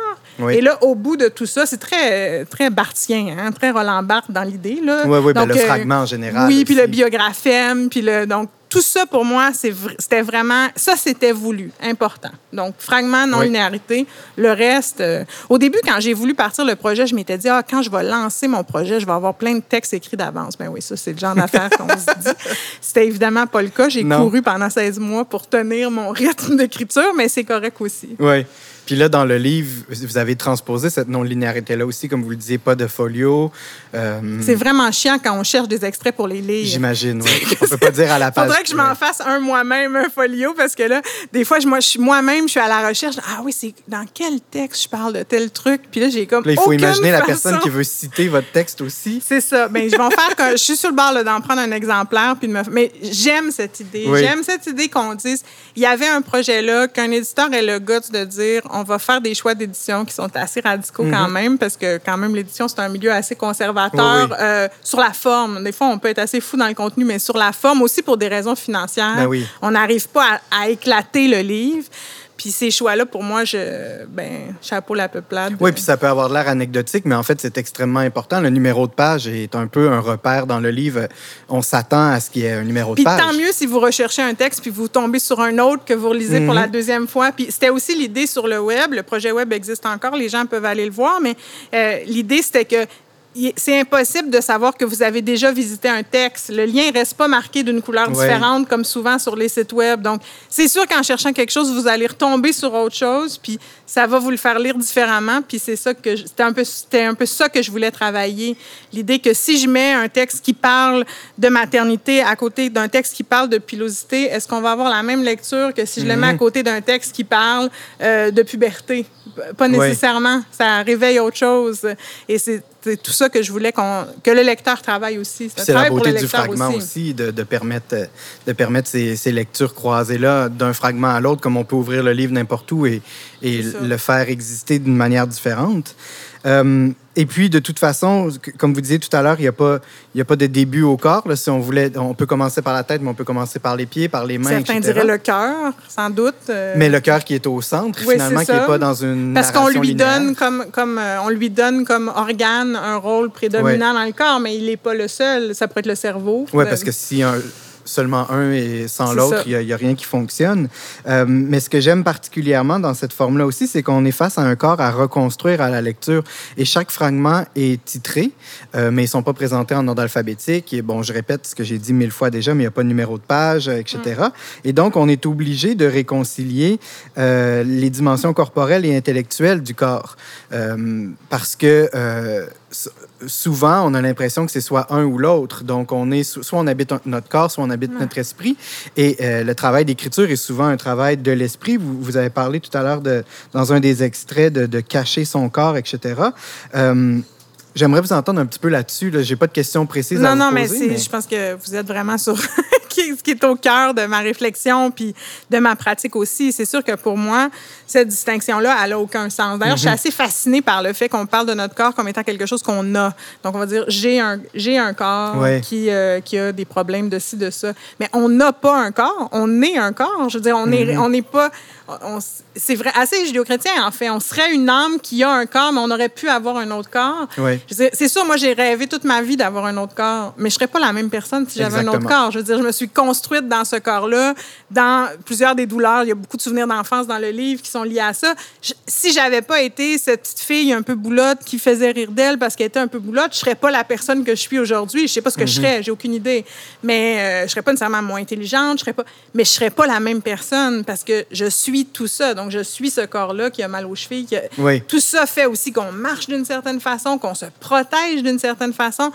[0.50, 4.32] et là, au bout de tout ça, c'est très, très bartien, hein, très Roland Barthes
[4.32, 4.80] dans l'idée.
[4.82, 6.48] Oui, oui, ben, le euh, fragment en général.
[6.48, 8.26] Oui, puis le biographème, puis le.
[8.26, 10.68] Donc, tout ça, pour moi, c'était vraiment.
[10.76, 12.32] Ça, c'était voulu, important.
[12.52, 14.06] Donc, fragment, non-linéarité.
[14.38, 15.02] Le reste.
[15.02, 17.90] Euh, au début, quand j'ai voulu partir le projet, je m'étais dit, ah, quand je
[17.90, 20.58] vais lancer mon projet, je vais avoir plein de textes écrits d'avance.
[20.58, 22.36] Ben oui, ça, c'est le genre d'affaire qu'on se dit.
[22.82, 23.90] C'était évidemment pas le cas.
[23.90, 28.16] J'ai couru pendant 16 mois pour tenir mon rythme d'écriture, mais c'est correct aussi.
[28.20, 28.46] Oui.
[28.86, 32.58] Puis là, dans le livre, vous avez transposé cette non-linéarité-là aussi, comme vous le disiez,
[32.58, 33.52] pas de folio.
[33.94, 36.66] Euh, c'est vraiment chiant quand on cherche des extraits pour les lire.
[36.66, 37.58] J'imagine, oui.
[37.62, 38.48] on peut pas dire à la page.
[38.48, 41.02] Faudrait que je m'en fasse un moi-même, un folio, parce que là,
[41.34, 43.16] des fois, moi, je suis moi-même, je suis à la recherche.
[43.28, 45.82] Ah oui, c'est dans quel texte je parle de tel truc?
[45.92, 46.44] Puis là, j'ai comme.
[46.46, 49.22] il faut imaginer la personne qui veut citer votre texte aussi.
[49.26, 49.68] C'est ça.
[49.72, 51.72] Mais ben, je vais en faire que je suis sur le bord d'en prendre un
[51.72, 52.36] exemplaire.
[52.40, 52.62] Puis de me...
[52.72, 54.08] Mais j'aime cette idée.
[54.16, 55.44] J'aime cette idée qu'on dise
[55.76, 59.00] il y avait un projet là, qu'un éditeur ait le goût de dire on va
[59.00, 61.34] faire des choix d'édition qui sont assez radicaux quand mhm.
[61.34, 65.64] même, parce que quand même, l'édition, c'est un milieu assez conservateur euh, sur la forme.
[65.64, 68.02] Des fois, on peut être assez fou dans le contenu, mais sur la forme aussi
[68.02, 69.28] pour des raisons financières.
[69.30, 71.88] Ben on n'arrive pas à, éclater le livre.
[72.38, 75.56] Puis ces choix-là, pour moi, je, ben, chapeau la peuplade.
[75.60, 78.42] Oui, puis ça peut avoir l'air anecdotique, mais en fait, c'est extrêmement important.
[78.42, 81.08] Le numéro de page est un peu un repère dans le livre.
[81.48, 83.22] On s'attend à ce qu'il y ait un numéro de puis page.
[83.22, 86.10] tant mieux si vous recherchez un texte puis vous tombez sur un autre que vous
[86.10, 86.62] relisez pour Mhm.
[86.62, 87.32] la deuxième fois.
[87.32, 88.94] Puis c'était aussi l'idée sur le web.
[88.94, 91.36] Le projet web existe encore, les gens peuvent aller le voir, mais
[91.74, 92.86] euh, l'idée, c'était que
[93.58, 96.50] c'est impossible de savoir que vous avez déjà visité un texte.
[96.50, 98.14] Le lien reste pas marqué d'une couleur Ouais.
[98.28, 100.02] différente, comme souvent sur les sites web.
[100.02, 104.08] Donc, c'est sûr qu'en cherchant quelque chose, vous allez retomber sur autre chose, puis ça
[104.08, 105.42] va vous le faire lire différemment.
[105.42, 108.56] Puis c'est ça que c'était un peu c'était un peu ça que je voulais travailler.
[108.94, 111.06] L'idée que si je mets un texte qui parle
[111.38, 115.04] de maternité à côté d'un texte qui parle de pilosité, est-ce qu'on va avoir la
[115.04, 116.38] même lecture que si je le mets à Mhm.
[116.40, 117.70] côté d'un texte qui parle
[118.02, 119.06] euh, de puberté?
[119.58, 119.78] Pas Ouais.
[119.78, 120.42] nécessairement.
[120.52, 121.82] Ça réveille autre chose.
[122.30, 125.52] Et c'est c'est tout ça que je voulais qu'on que le lecteur travaille aussi.
[125.56, 127.96] C'est la beauté du fragment aussi, de, de permettre,
[128.46, 132.14] de permettre ces, ces lectures croisées-là d'un fragment à l'autre, comme on peut ouvrir le
[132.14, 133.02] livre n'importe où et,
[133.42, 135.96] le faire exister d'une manière différente.
[136.46, 139.52] Euh, et puis, de toute façon, comme vous disiez tout à l'heure, il n'y a,
[139.54, 139.80] pas-
[140.14, 141.28] y a pas de début au corps.
[141.28, 141.36] Là.
[141.36, 143.86] Si on voulait, on peut commencer par la tête, mais on peut commencer par les
[143.86, 144.94] pieds, par les mains, Certains etc.
[144.94, 146.36] diraient le cœur, sans doute.
[146.50, 149.34] euh, Mais le cœur qui est au centre, Oui, finalement, qui n'est pas dans une
[149.34, 150.20] Parce qu'on lui linéaire.
[150.20, 154.40] donne comme, comme euh, on lui donne comme organe un rôle prédominant dans le corps,
[154.40, 155.56] mais il n'est pas le seul.
[155.56, 156.46] Ça pourrait être le cerveau.
[156.54, 157.36] Oui, parce que si un-
[157.86, 160.68] seulement un et sans l'autre, il n'y a, rien qui fonctionne.
[161.08, 164.42] Euh, mais ce que j'aime particulièrement dans cette forme-là aussi, c'est qu'on est face à
[164.42, 166.24] un corps à reconstruire à la lecture.
[166.58, 168.32] Et chaque fragment est titré,
[168.76, 170.74] euh, mais ils ne sont pas présentés en ordre alphabétique.
[170.74, 172.72] Et bon, je répète ce que j'ai dit mille fois déjà, mais il n'y a
[172.72, 174.22] pas de numéro de page, euh, etc.
[174.64, 176.80] Et donc, on est obligé de réconcilier
[177.18, 180.18] euh, les dimensions corporelles et intellectuelles du corps.
[181.30, 181.90] Parce que
[183.28, 185.64] souvent, on a l'impression que c'est soit un ou l'autre.
[185.64, 188.00] Donc, on est so- soit on habite notre corps, soit on habite Ouais.
[188.00, 188.58] notre esprit.
[188.98, 191.78] Et euh, le travail d'écriture est souvent un travail de l'esprit.
[191.78, 193.02] Vous, vous avez parlé tout à l'heure
[193.54, 196.00] dans un des extraits de, de cacher son corps, etc.
[196.76, 197.20] Euh,
[197.78, 199.12] J'aimerais vous entendre un petit peu là-dessus.
[199.14, 200.96] Je n'ai pas de questions précises à Non, vous non, mais, poser.
[200.96, 202.38] c'est- je pense que vous êtes vraiment sur
[202.96, 205.14] qui- ce qui est au cœur de ma réflexion puis
[205.50, 206.52] de ma pratique aussi.
[206.52, 207.50] C'est sûr que pour moi,
[207.88, 209.60] cette distinction-là, elle n'a aucun sens.
[209.60, 209.98] D'ailleurs, je Mhm.
[209.98, 212.64] suis assez fascinée par le fait qu'on parle de notre corps comme étant quelque chose
[212.64, 213.14] qu'on a.
[213.44, 215.62] Donc, on va dire, j'ai un, j'ai un corps Ouais.
[215.62, 217.74] qui, euh, qui a des problèmes de ci, de ça.
[218.00, 220.30] Mais on n'a pas un corps, on est un corps.
[220.30, 221.00] Je veux dire, on Mhm.
[221.00, 221.52] on n'est pas...
[222.56, 224.10] c'est vrai, assez judéo-chrétien, en fait.
[224.10, 226.90] On serait une âme qui a un corps, mais on aurait pu avoir un autre
[226.90, 227.28] corps.
[227.38, 227.60] Oui.
[227.70, 230.68] C'est sûr, moi, j'ai rêvé toute ma vie d'avoir un autre corps, mais je serais
[230.68, 232.32] pas la même personne si j'avais un autre corps.
[232.32, 234.34] Je veux dire, je me suis construite dans ce corps-là,
[234.72, 236.04] dans plusieurs des douleurs.
[236.04, 238.34] Il y a beaucoup de souvenirs d'enfance dans le livre qui sont liés à ça.
[238.62, 242.38] Je- si j'avais pas été cette petite fille un peu boulotte qui faisait rire d'elle
[242.38, 245.08] parce qu'elle était un peu boulotte, je serais pas la personne que je suis aujourd'hui.
[245.08, 246.46] Je sais pas ce que je serais, j'ai aucune idée.
[246.84, 249.86] Mais euh, je serais pas nécessairement moins intelligente, je serais pas, mais je serais pas
[249.86, 252.34] la même personne parce que je suis tout ça.
[252.34, 254.82] Donc, je suis ce corps-là qui a mal aux chevilles, qui a- Oui.
[254.88, 259.12] tout ça fait aussi qu'on marche d'une certaine façon, qu'on se protège d'une certaine façon.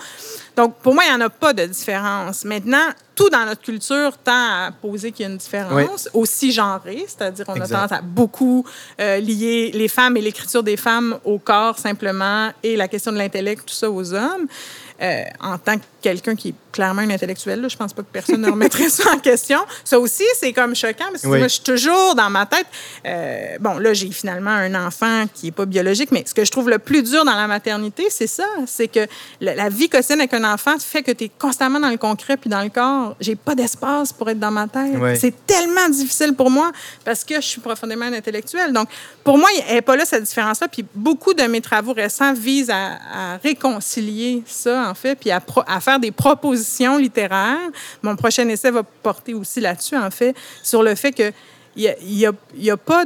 [0.56, 2.44] Donc, pour moi, il n'y en a pas de différence.
[2.44, 4.32] Maintenant, tout dans notre culture tend
[4.66, 7.72] à poser qu'il y a une différence, aussi genrée, c'est-à-dire on Exact.
[7.74, 8.66] a tendance à beaucoup
[9.00, 13.18] euh, lier les femmes et l'écriture des femmes au corps simplement et la question de
[13.18, 14.46] l'intellect, tout ça aux hommes.
[15.02, 18.08] Euh, en tant que quelqu'un qui est clairement un intellectuel, là, je pense pas que
[18.12, 19.58] personne ne remettrait ça en question.
[19.84, 21.38] Ça aussi, c'est comme choquant parce que Oui.
[21.38, 22.66] moi, je suis toujours dans ma tête.
[23.06, 26.50] euh, bon, là, j'ai finalement un enfant qui est pas biologique, mais ce que je
[26.50, 28.44] trouve le plus dur dans la maternité, c'est ça.
[28.66, 29.06] C'est que
[29.40, 32.36] la, la vie quotidienne avec un enfant fait que tu es constamment dans le concret
[32.36, 33.16] puis dans le corps.
[33.20, 34.92] J'ai pas d'espace pour être dans ma tête.
[34.98, 35.16] Oui.
[35.18, 36.72] C'est tellement difficile pour moi
[37.04, 38.72] parce que je suis profondément un intellectuel.
[38.72, 38.88] Donc,
[39.24, 40.68] pour moi, elle n'est pas là, cette différence-là.
[40.68, 42.98] Puis beaucoup de mes travaux récents visent à,
[43.34, 46.59] à réconcilier ça, en fait, puis à, pro- à faire des propositions
[48.02, 51.32] Mon prochain essai va porter aussi là-dessus, en fait, sur le fait que
[51.76, 52.32] il n'y a,
[52.72, 53.04] a- pas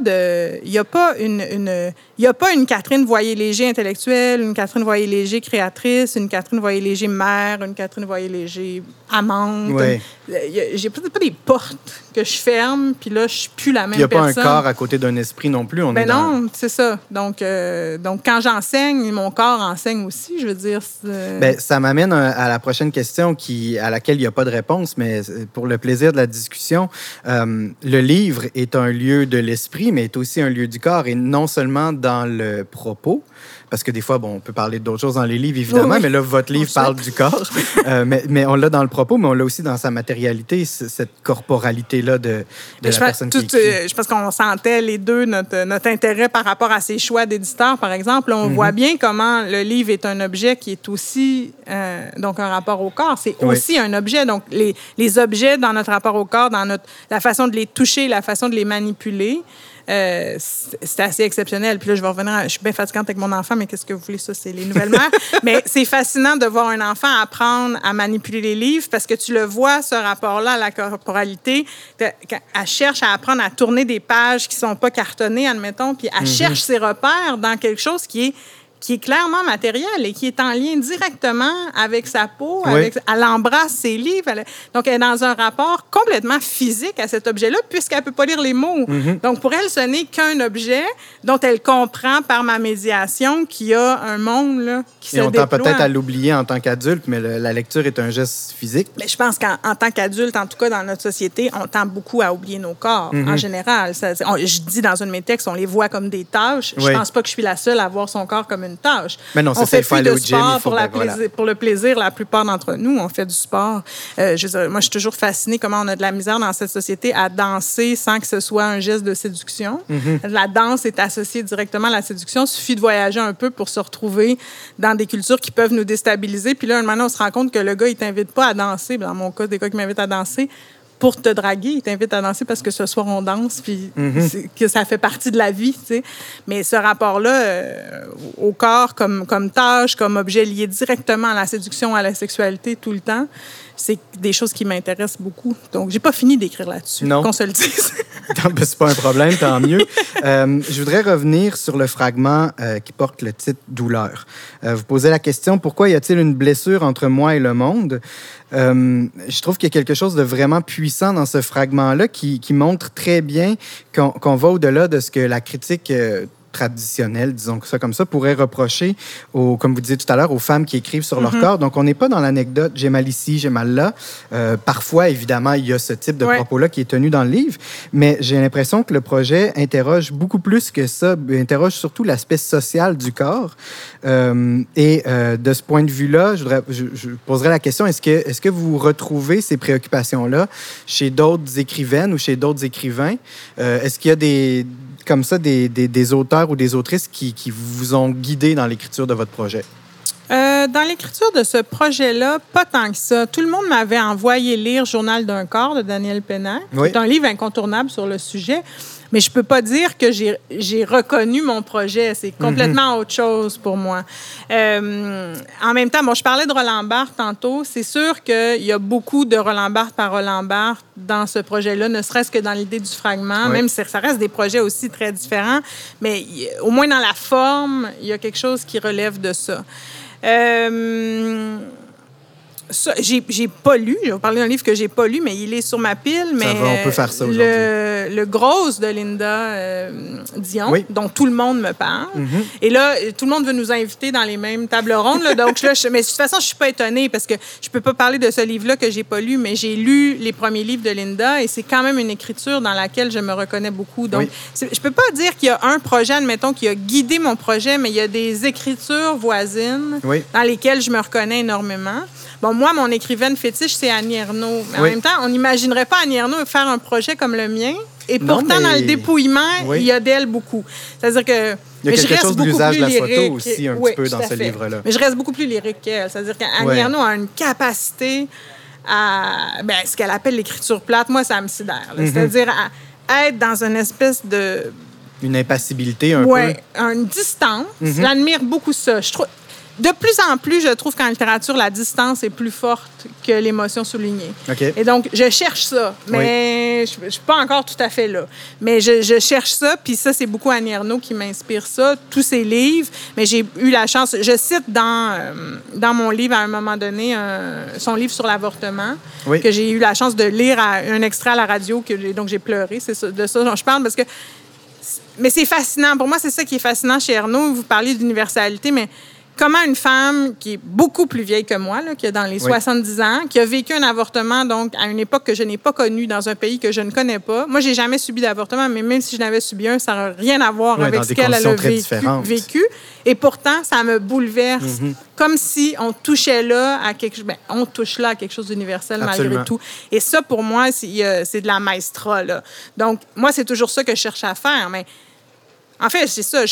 [1.20, 1.92] une,
[2.64, 9.70] Catherine Voyer-Léger intellectuelle, une Catherine Voyer-Léger créatrice, une Catherine Voyer-Léger mère, une Catherine Voyer-Léger amante.
[9.72, 10.00] Ouais.
[10.28, 11.76] J'ai peut-être pas des portes
[12.14, 14.24] que je ferme, puis là, je suis plus la même Il n'y a pas un
[14.26, 14.42] personne.
[14.44, 15.82] corps à côté d'un esprit non plus.
[15.82, 16.98] On est Ben dans- non, c'est ça.
[17.10, 20.38] Donc, euh, donc quand j'enseigne, mon corps enseigne aussi.
[20.40, 20.80] Je veux dire.
[20.82, 24.30] c'est- Ben, ça m'amène à à la prochaine question qui, à laquelle il n'y a
[24.30, 25.20] pas de réponse, mais
[25.52, 26.88] pour le plaisir de la discussion,
[27.26, 31.06] euh, le livre est un lieu de l'esprit, mais est aussi un lieu du corps,
[31.06, 33.22] et non seulement dans le propos,
[33.74, 36.00] parce que des fois, bon, on peut parler d'autres choses dans les livres, évidemment, Oui,
[36.00, 37.42] mais là, votre livre On parle du corps.
[37.88, 40.64] Euh, mais, mais on l'a dans le propos, mais on l'a aussi dans sa matérialité,
[40.64, 42.44] cette corporalité-là de,
[42.82, 43.58] la je, pense, personne qui tout, écrit.
[43.58, 47.26] euh, je pense qu'on sentait les deux notre, notre intérêt par rapport à ces choix
[47.26, 48.32] d'éditeurs, par exemple.
[48.32, 48.54] On Mhm.
[48.54, 52.80] voit bien comment le livre est un objet qui est aussi euh, donc un rapport
[52.80, 53.18] au corps.
[53.18, 53.48] C'est Oui.
[53.56, 54.24] aussi un objet.
[54.24, 57.66] Donc, les, les objets dans notre rapport au corps, dans notre, la façon de les
[57.66, 59.42] toucher, la façon de les manipuler,
[59.88, 61.78] euh, c'est assez exceptionnel.
[61.78, 63.92] Puis là, je vais revenir, je suis bien fatigante avec mon enfant, mais qu'est-ce que
[63.92, 65.10] vous voulez, ça, c'est les nouvelles mères.
[65.42, 69.32] mais c'est fascinant de voir un enfant apprendre à manipuler les livres parce que tu
[69.32, 71.66] le vois, ce rapport-là à la corporalité.
[71.98, 76.26] Elle cherche à apprendre à tourner des pages qui sont pas cartonnées, admettons, puis elle
[76.26, 76.38] mm-hmm.
[76.38, 78.34] cherche ses repères dans quelque chose qui est
[78.84, 82.60] qui est clairement matériel et qui est en lien directement avec sa peau.
[82.66, 84.44] Avec, elle embrasse ses livres.
[84.74, 88.26] donc, elle est dans un rapport complètement physique à cet objet-là, puisqu'elle ne peut pas
[88.26, 88.84] lire les mots.
[88.86, 89.22] Mm-hmm.
[89.22, 90.84] Donc, pour elle, ce n'est qu'un objet
[91.22, 95.30] dont elle comprend par ma médiation qu'il y a un monde là, qui et on
[95.30, 98.88] tend peut-être à l'oublier en tant qu'adulte, mais la lecture est un geste physique.
[98.98, 102.20] Mais je pense qu'en tant qu'adulte, en tout cas dans notre société, on tend beaucoup
[102.20, 103.30] à oublier nos corps, mm-hmm.
[103.30, 103.94] en général.
[103.94, 106.74] je dis dans un de mes textes, on les voit comme des tâches.
[106.76, 108.73] Je Je pense pas que je suis la seule à voir son corps comme une
[108.76, 109.18] tâche.
[109.34, 110.38] Mais non, c'est ça, il faut aller au gym.
[110.62, 110.76] pour,
[111.34, 113.82] pour, le plaisir, la plupart d'entre nous, on fait du sport.
[114.18, 116.70] Euh, je, moi, je suis toujours fascinée comment on a de la misère dans cette
[116.70, 119.80] société à danser sans que ce soit un geste de séduction.
[119.90, 120.28] Mm-hmm.
[120.28, 122.44] La danse est associée directement à la séduction.
[122.44, 124.38] Il suffit de voyager un peu pour se retrouver
[124.78, 126.54] dans des cultures qui peuvent nous déstabiliser.
[126.54, 128.98] Puis là, maintenant, on se rend compte que le gars, il t'invite pas à danser.
[128.98, 130.48] Dans mon cas, des gars qui m'invitent à danser,
[131.04, 134.48] pour te draguer, il t'invite à danser parce que ce soir on danse, puis mhm.
[134.58, 136.02] que ça fait partie de la vie, tu sais.
[136.46, 138.06] Mais ce rapport-là euh,
[138.38, 142.74] au corps comme, comme tâche, comme objet lié directement à la séduction, à la sexualité
[142.74, 143.28] tout le temps,
[143.76, 145.56] c'est des choses qui m'intéressent beaucoup.
[145.72, 147.04] Donc, j'ai pas fini d'écrire là-dessus.
[147.04, 147.22] Non.
[147.22, 147.92] Qu'on se le dise.
[148.42, 149.84] Ben, c'est pas un problème, tant mieux.
[150.24, 154.24] Euh, je voudrais revenir sur le fragment euh, qui porte le titre Douleur.
[154.62, 158.00] vous posez la question pourquoi y a-t-il une blessure entre moi et le monde?
[158.54, 162.40] Euh, je trouve qu'il y a quelque chose de vraiment puissant dans ce fragment-là qui,
[162.50, 163.56] montre très bien
[163.92, 168.34] qu'on va au-delà de ce que la critique euh, traditionnelle, disons ça comme ça, pourrait
[168.34, 168.96] reprocher,
[169.34, 171.40] aux, comme vous disiez tout à l'heure, aux femmes qui écrivent sur leur mhm.
[171.40, 171.58] corps.
[171.58, 173.94] Donc, on n'est pas dans l'anecdote j'ai mal ici, j'ai mal là.
[174.32, 177.30] Euh, parfois, évidemment, il y a ce type de propos-là qui est tenu dans le
[177.30, 177.58] livre,
[177.92, 182.96] mais j'ai l'impression que le projet interroge beaucoup plus que ça, interroge surtout l'aspect social
[182.96, 183.56] du corps.
[184.04, 188.02] Euh, et euh, de ce point de vue-là, je, je, je, poserais la question est-ce
[188.02, 190.48] que, est que vous retrouvez ces préoccupations-là
[190.86, 193.16] chez d'autres écrivaines ou chez d'autres écrivains?
[193.56, 194.66] Est-ce qu'il y a des
[195.04, 199.06] comme ça des, des, auteurs ou des autrices qui, qui, vous ont guidé dans l'écriture
[199.06, 199.64] de votre projet?
[200.30, 203.26] Euh, dans l'écriture de ce projet-là, pas tant que ça.
[203.26, 206.60] Tout le monde m'avait envoyé lire Journal d'un corps de Daniel Penner.
[206.74, 208.62] C'est un livre incontournable sur le sujet.
[209.12, 212.14] Mais je peux pas dire que j'ai reconnu mon projet.
[212.14, 213.00] C'est complètement mhm.
[213.00, 214.04] autre chose pour moi.
[214.50, 217.64] Euh, en même temps, bon, je parlais de Roland Barthes tantôt.
[217.64, 221.88] C'est sûr qu'il y a beaucoup de Roland Barthes par Roland Barthes dans ce projet-là,
[221.88, 225.12] ne serait-ce que dans l'idée du fragment, même si ça reste des projets aussi très
[225.12, 225.60] différents.
[226.00, 226.24] Mais
[226.60, 229.64] au moins dans la forme, il y a quelque chose qui relève de ça.
[230.24, 231.58] Euh,
[232.98, 233.96] j'ai pas lu.
[234.04, 236.32] Je vais parler d'un livre que j'ai pas lu, mais il est sur ma pile.
[236.34, 239.90] Mais on peut faire ça le, le gros de Linda euh,
[240.36, 242.08] Dion, dont tout le monde me parle.
[242.16, 242.44] Mm-hmm.
[242.62, 245.22] Et là, tout le monde veut nous inviter dans les mêmes tables rondes.
[245.36, 247.94] donc là, mais de toute façon, je suis pas étonnée parce que je peux pas
[247.94, 250.90] parler de ce livre-là que j'ai pas lu, mais j'ai lu les premiers livres de
[250.90, 254.08] Linda et c'est quand même une écriture dans laquelle je me reconnais beaucoup.
[254.08, 254.28] Donc,
[254.60, 257.78] je peux pas dire qu'il y a un projet, admettons, qui a guidé mon projet,
[257.78, 260.00] mais il y a des écritures voisines
[260.32, 262.02] dans lesquelles je me reconnais énormément.
[262.44, 264.62] Bon, moi, mon écrivaine fétiche, c'est Annie Ernaux.
[264.72, 267.72] Mais en même temps, on n'imaginerait pas Annie Ernaux faire un projet comme le mien.
[268.06, 270.62] Et pourtant, dans le dépouillement, il y a d'elle beaucoup.
[270.98, 271.56] C'est-à-dire que.
[271.84, 274.22] Il y a quelque chose de l'usage de la photo aussi, un petit peu, dans
[274.22, 274.82] ce livre-là.
[274.84, 276.10] Mais je reste beaucoup plus lyrique qu'elle.
[276.10, 278.28] C'est-à-dire qu'Annie Ernaux a une capacité
[278.86, 279.62] à.
[279.64, 281.94] Ben, ce qu'elle appelle l'écriture plate, moi, ça me sidère.
[281.96, 282.12] Mm-hmm.
[282.12, 282.52] C'est-à-dire
[283.08, 284.70] à être dans une espèce de.
[285.22, 286.82] Une impassibilité, un ouais, peu.
[286.92, 287.64] une distance.
[287.82, 288.02] Mm-hmm.
[288.02, 289.00] J'admire beaucoup ça.
[289.00, 289.26] Je trouve
[289.78, 293.82] de plus en plus, je trouve qu'en littérature, la distance est plus forte que l'émotion
[293.82, 294.32] soulignée.
[294.76, 298.26] Et donc, je cherche ça, mais je ne suis pas encore tout à fait là.
[298.60, 302.44] Mais je, cherche ça, puis ça, c'est beaucoup Annie Ernaux qui m'inspire ça, tous ses
[302.44, 302.88] livres.
[303.16, 305.32] Mais j'ai eu la chance, je cite dans, euh,
[305.74, 307.16] dans mon livre à un moment donné
[307.78, 308.94] son livre sur l'avortement,
[309.26, 312.38] que j'ai eu la chance de lire un extrait à la radio, que, donc j'ai
[312.38, 312.78] pleuré.
[312.78, 314.02] C'est de ça dont je parle parce que.
[315.18, 315.96] Mais c'est fascinant.
[315.96, 317.54] Pour moi, c'est ça qui est fascinant chez Ernaux.
[317.54, 318.88] Vous parlez d'universalité, mais
[319.36, 323.00] comment une femme qui est beaucoup plus vieille que moi, qui a dans les 70
[323.00, 326.06] ans, qui a vécu un avortement donc à une époque que je n'ai pas connue,
[326.06, 327.46] dans un pays que je ne connais pas.
[327.46, 330.40] Moi, j'ai jamais subi d'avortement, mais même si je n'avais subi un, ça n'a rien
[330.40, 331.40] à voir avec ce qu'elle a
[332.22, 332.64] vécu,
[333.06, 334.80] Et pourtant, ça me bouleverse.
[334.80, 334.94] Mm-hmm.
[335.16, 337.24] Comme si on touchait là à quelque chose.
[337.24, 339.60] Ben, on touche là à quelque chose d'universel malgré tout.
[339.92, 342.24] Et ça, pour moi, c'est de la maestra.
[342.24, 342.42] Là.
[342.76, 344.68] Donc, moi, c'est toujours ça que je cherche à faire.
[344.70, 344.84] Mais
[345.84, 346.44] En fait, c'est ça.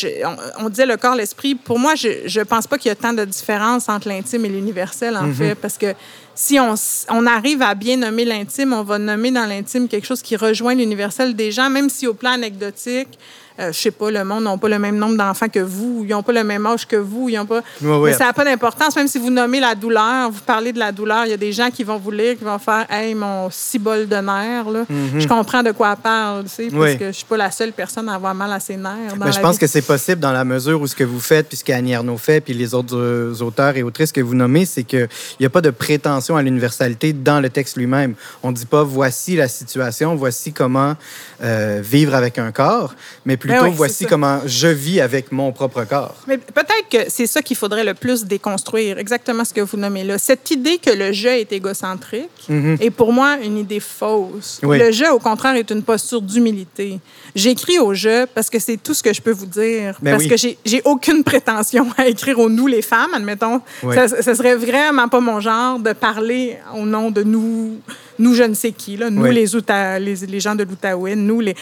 [0.59, 1.55] on, disait le corps, l'esprit.
[1.55, 4.49] Pour moi, je ne pense pas qu'il y a tant de différence entre l'intime et
[4.51, 5.35] l'universel, en mm-hmm.
[5.35, 5.95] fait, parce que
[6.35, 6.75] si on,
[7.09, 10.75] on, arrive à bien nommer l'intime, on va nommer dans l'intime quelque chose qui rejoint
[10.75, 13.19] l'universel des gens, même si au plan anecdotique,
[13.59, 16.11] euh, je sais pas, le monde n'a pas le même nombre d'enfants que vous, ils
[16.11, 17.63] n'ont pas le même âge que vous, ils ont pas.
[17.81, 20.93] Mais ça n'a pas d'importance, même si vous nommez la douleur, vous parlez de la
[20.93, 23.51] douleur, il y a des gens qui vont vous lire, qui vont faire Hey, mon
[23.51, 24.85] cibole de nerfs, là.
[24.91, 25.21] Mm-hmm.
[25.21, 27.73] Je comprends de quoi elle parle, tu sais, parce que je suis pas la seule
[27.73, 29.17] personne à avoir mal à ses nerfs.
[29.19, 31.57] Mais je pense que c'est possible dans la mesure où ce que vous faites, puis
[31.57, 34.85] ce qu'Annie Arnaud fait, puis les autres euh, auteurs et autrices que vous nommez, c'est
[34.85, 35.09] qu'il
[35.41, 38.15] n'y a pas de prétention à l'universalité dans le texte lui-même.
[38.43, 40.97] On ne dit pas voici la situation, voici comment
[41.43, 45.83] euh, vivre avec un corps, mais plutôt ben voici comment je vis avec mon propre
[45.85, 46.15] corps.
[46.29, 50.05] Mais peut-être que c'est ça qu'il faudrait le plus déconstruire, exactement ce que vous nommez
[50.05, 50.17] là.
[50.17, 52.77] Cette idée que le jeu est égocentrique mhm.
[52.81, 54.61] est pour moi une idée fausse.
[54.63, 57.01] Le jeu, au contraire, est une posture d'humilité.
[57.35, 59.99] J'écris au jeu parce que c'est tout ce que je peux vous dire.
[60.01, 63.61] Ben parce que j'ai aucune prétention à écrire au nous, les femmes, admettons.
[63.93, 67.81] Ça, ça serait vraiment pas mon genre de parler au nom de nous
[68.19, 71.55] nous je ne sais qui, là, nous les, les, les, gens de l'Outaouais, nous les...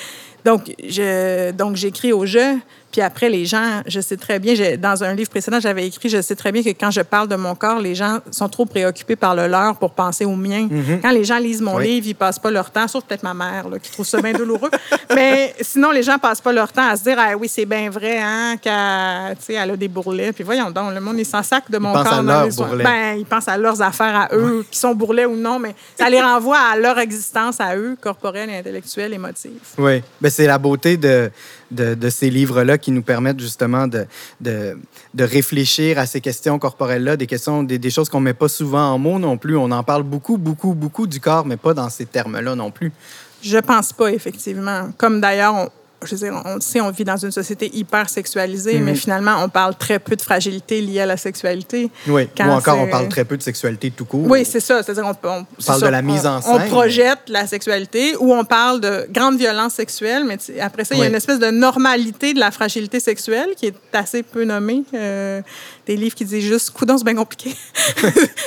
[0.44, 2.58] Donc, je, donc j'écris au jeu.
[2.90, 6.20] Puis après, les gens, je sais très bien, dans un livre précédent, j'avais écrit, je
[6.20, 9.16] sais très bien que quand je parle de mon corps, les gens sont trop préoccupés
[9.16, 10.66] par le leur pour penser au mien.
[10.68, 11.00] Mhm.
[11.00, 13.68] Quand les gens lisent mon livre, ils passent pas leur temps, sauf peut-être ma mère,
[13.68, 14.70] là, qui trouve ça bien douloureux.
[15.14, 17.90] Mais sinon, les gens passent pas leur temps à se dire, ah oui, c'est bien
[17.90, 20.32] vrai, hein, qu'elle a des bourrelets.
[20.32, 22.24] Puis voyons donc, le monde, il s'en sac de mon corps.
[22.24, 25.60] dans les Ben, ils pensent à leurs affaires à eux, qui sont bourrelets ou non,
[25.60, 29.60] mais ça les renvoie à leur existence à eux, corporelle, intellectuelle, émotive.
[29.78, 31.30] Oui, c'est la beauté de
[31.70, 34.06] de, ces livres-là qui nous permettent justement de,
[34.40, 34.76] de,
[35.18, 38.92] réfléchir à ces questions corporelles-là, des questions, des, des choses qu'on ne met pas souvent
[38.92, 39.56] en mots non plus.
[39.56, 42.92] On en parle beaucoup, beaucoup, beaucoup du corps, mais pas dans ces termes-là non plus.
[43.42, 44.90] Je pense pas, effectivement.
[44.98, 45.70] Comme d'ailleurs,
[46.04, 48.96] je veux dire, on sait, on vit dans une société hyper sexualisée, mais mhm.
[48.96, 51.90] finalement, on parle très peu de fragilité liée à la sexualité.
[52.06, 54.26] Oui, ou encore, on parle très peu de sexualité tout court.
[54.26, 54.82] Oui, c'est ça.
[54.82, 55.44] C'est-à-dire, on, parle
[55.82, 56.52] de la mise en scène.
[56.54, 61.00] On projette la sexualité ou on parle de grande violence sexuelle, mais après ça, il
[61.00, 64.84] y a une espèce de normalité de la fragilité sexuelle qui est assez peu nommée.
[64.94, 65.42] Euh,
[65.86, 67.54] des livres qui disent juste, coudon, c'est bien compliqué.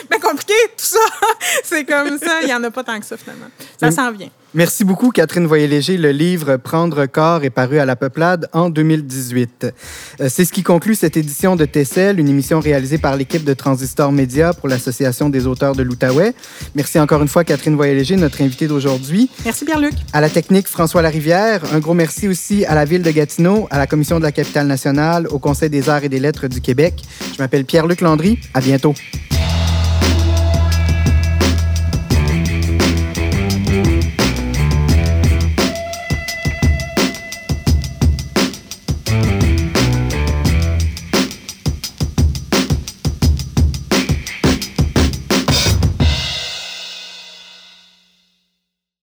[0.09, 0.99] bien compliqué, tout ça.
[1.63, 2.41] c'est comme ça.
[2.41, 3.47] Il n'y en a pas tant que ça, finalement.
[3.79, 4.29] Ça s'en vient.
[4.55, 5.97] Merci beaucoup, Catherine Voyer-Léger.
[5.97, 9.65] Le livre Prendre corps est paru à la Peuplade en 2018.
[10.21, 13.53] Euh, c'est ce qui conclut cette édition de Tessel, une émission réalisée par l'équipe de
[13.55, 16.35] Transistor Média pour l'Association des auteurs de l'Outaouais.
[16.75, 19.27] Merci encore une fois, Catherine Voyer-Léger, notre invitée d'aujourd'hui.
[19.43, 19.95] Merci, Pierre-Luc.
[20.13, 21.61] À la technique, François Larivière.
[21.73, 24.67] Un gros merci aussi à la Ville de Gatineau, à la Commission de la capitale
[24.67, 27.01] nationale, au Conseil des arts et des lettres du Québec.
[27.35, 28.37] Je m'appelle Pierre-Luc Landry.
[28.53, 28.93] À bientôt.